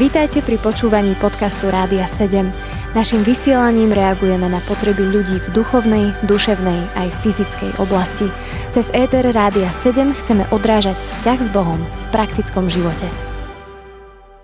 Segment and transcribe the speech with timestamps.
[0.00, 2.48] Vítajte pri počúvaní podcastu Rádia 7.
[2.90, 8.26] Naším vysielaním reagujeme na potreby ľudí v duchovnej, duševnej aj fyzickej oblasti.
[8.74, 13.06] Cez ETR Rádia 7 chceme odrážať vzťah s Bohom v praktickom živote.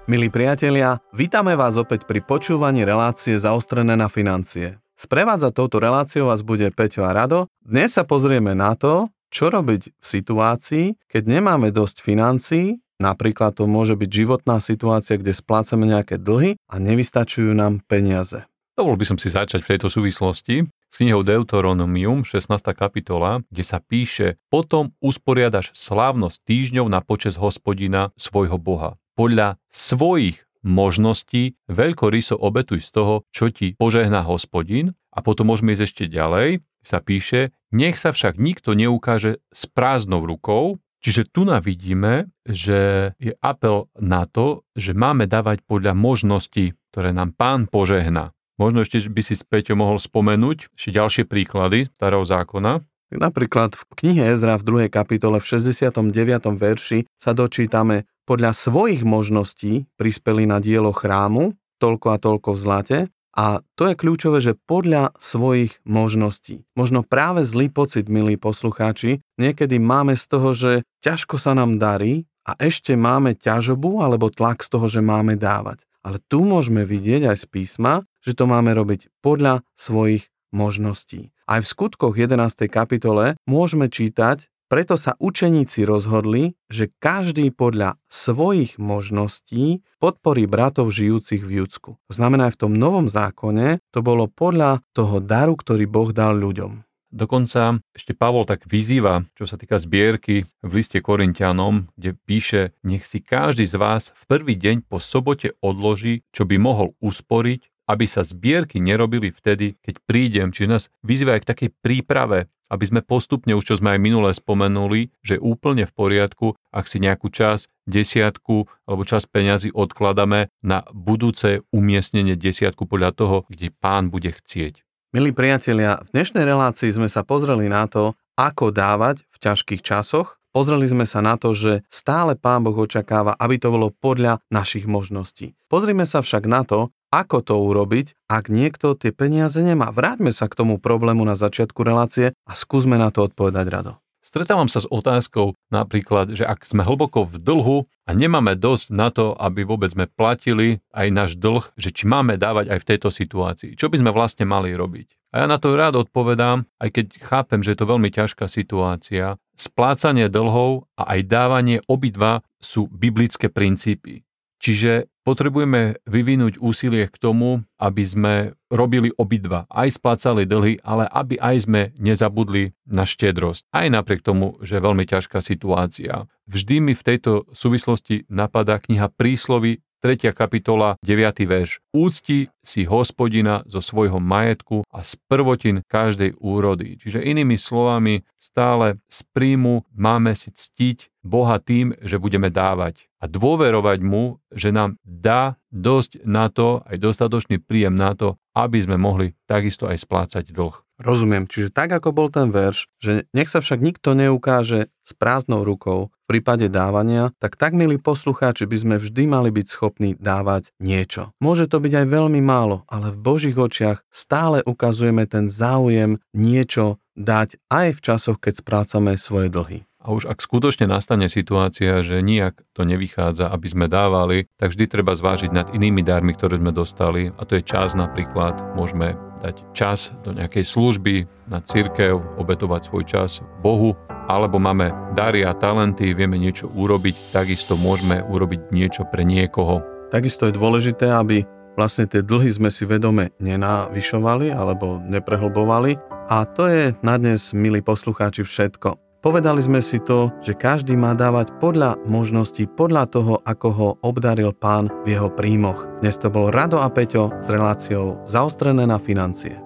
[0.07, 4.79] Milí priatelia, vítame vás opäť pri počúvaní relácie zaostrené na financie.
[4.95, 7.51] Sprevádza touto reláciou vás bude Peťo a Rado.
[7.67, 13.69] Dnes sa pozrieme na to, čo robiť v situácii, keď nemáme dosť financií Napríklad to
[13.69, 18.49] môže byť životná situácia, kde splácame nejaké dlhy a nevystačujú nám peniaze.
[18.77, 22.61] Dovol by som si začať v tejto súvislosti s knihou Deuteronomium, 16.
[22.77, 29.01] kapitola, kde sa píše Potom usporiadaš slávnosť týždňov na počas hospodina svojho Boha.
[29.17, 35.85] Podľa svojich možností veľkoryso obetuj z toho, čo ti požehná hospodin a potom môžeme ísť
[35.89, 42.33] ešte ďalej, sa píše, nech sa však nikto neukáže s prázdnou rukou, Čiže tu vidíme,
[42.47, 48.33] že je apel na to, že máme dávať podľa možností, ktoré nám pán požehná.
[48.57, 52.81] Možno ešte by si späť mohol spomenúť ešte ďalšie príklady starého zákona.
[53.13, 54.91] Napríklad v knihe Ezra v 2.
[54.91, 56.03] kapitole v 69.
[56.59, 62.99] verši sa dočítame, podľa svojich možností prispeli na dielo chrámu, toľko a toľko v zlate,
[63.37, 66.65] a to je kľúčové, že podľa svojich možností.
[66.73, 70.73] Možno práve zlý pocit, milí poslucháči, niekedy máme z toho, že
[71.05, 75.85] ťažko sa nám darí a ešte máme ťažobu alebo tlak z toho, že máme dávať.
[76.01, 81.37] Ale tu môžeme vidieť aj z písma, že to máme robiť podľa svojich možností.
[81.45, 82.41] Aj v skutkoch 11.
[82.73, 91.43] kapitole môžeme čítať, preto sa učeníci rozhodli, že každý podľa svojich možností podporí bratov žijúcich
[91.43, 91.91] v Judsku.
[91.99, 96.87] To znamená, v tom novom zákone to bolo podľa toho daru, ktorý Boh dal ľuďom.
[97.07, 103.07] Dokonca ešte Pavol tak vyzýva, čo sa týka zbierky v liste Korintianom, kde píše, nech
[103.07, 108.05] si každý z vás v prvý deň po sobote odloží, čo by mohol usporiť, aby
[108.11, 110.49] sa zbierky nerobili vtedy, keď prídem.
[110.51, 114.31] Čiže nás vyzýva aj k takej príprave aby sme postupne, už čo sme aj minule
[114.35, 120.83] spomenuli, že úplne v poriadku, ak si nejakú čas, desiatku alebo čas peňazí odkladáme na
[120.91, 124.83] budúce umiestnenie desiatku podľa toho, kde pán bude chcieť.
[125.15, 130.37] Milí priatelia, v dnešnej relácii sme sa pozreli na to, ako dávať v ťažkých časoch.
[130.53, 134.89] Pozreli sme sa na to, že stále Pán Boh očakáva, aby to bolo podľa našich
[134.89, 135.53] možností.
[135.69, 139.95] Pozrime sa však na to, ako to urobiť, ak niekto tie peniaze nemá.
[139.95, 143.93] Vráťme sa k tomu problému na začiatku relácie a skúsme na to odpovedať rado.
[144.27, 149.15] Stretávam sa s otázkou napríklad, že ak sme hlboko v dlhu a nemáme dosť na
[149.15, 153.15] to, aby vôbec sme platili aj náš dlh, že či máme dávať aj v tejto
[153.15, 153.79] situácii.
[153.79, 155.31] Čo by sme vlastne mali robiť?
[155.31, 159.39] A ja na to rád odpovedám, aj keď chápem, že je to veľmi ťažká situácia.
[159.55, 164.26] Splácanie dlhov a aj dávanie obidva sú biblické princípy.
[164.57, 168.35] Čiže potrebujeme vyvinúť úsilie k tomu, aby sme
[168.73, 169.69] robili obidva.
[169.69, 173.69] Aj splácali dlhy, ale aby aj sme nezabudli na štedrosť.
[173.75, 176.25] Aj napriek tomu, že je veľmi ťažká situácia.
[176.47, 180.31] Vždy mi v tejto súvislosti napadá kniha Príslovy 3.
[180.31, 181.51] kapitola, 9.
[181.51, 181.83] verš.
[181.91, 186.95] Úcti si hospodina zo svojho majetku a z prvotin každej úrody.
[186.95, 193.27] Čiže inými slovami, stále z príjmu máme si ctiť Boha tým, že budeme dávať a
[193.27, 198.95] dôverovať mu, že nám dá dosť na to, aj dostatočný príjem na to, aby sme
[198.95, 200.87] mohli takisto aj splácať dlh.
[201.03, 205.67] Rozumiem, čiže tak ako bol ten verš, že nech sa však nikto neukáže s prázdnou
[205.67, 211.33] rukou prípade dávania, tak tak, milí poslucháči, by sme vždy mali byť schopní dávať niečo.
[211.39, 216.99] Môže to byť aj veľmi málo, ale v Božích očiach stále ukazujeme ten záujem niečo
[217.17, 219.89] dať aj v časoch, keď sprácame svoje dlhy.
[220.07, 224.87] A už ak skutočne nastane situácia, že nijak to nevychádza, aby sme dávali, tak vždy
[224.87, 227.35] treba zvážiť nad inými darmi, ktoré sme dostali.
[227.35, 228.55] A to je čas napríklad.
[228.79, 231.15] Môžeme dať čas do nejakej služby
[231.51, 237.79] na církev, obetovať svoj čas Bohu, alebo máme dary a talenty, vieme niečo urobiť, takisto
[237.79, 239.83] môžeme urobiť niečo pre niekoho.
[240.11, 241.43] Takisto je dôležité, aby
[241.75, 245.99] vlastne tie dlhy sme si vedome nenavyšovali alebo neprehlbovali.
[246.27, 248.99] A to je na dnes, milí poslucháči, všetko.
[249.27, 254.55] Povedali sme si to, že každý má dávať podľa možností, podľa toho, ako ho obdaril
[254.55, 255.83] pán v jeho príjmoch.
[255.99, 259.66] Dnes to bol Rado a Peťo s reláciou Zaostrené na financie.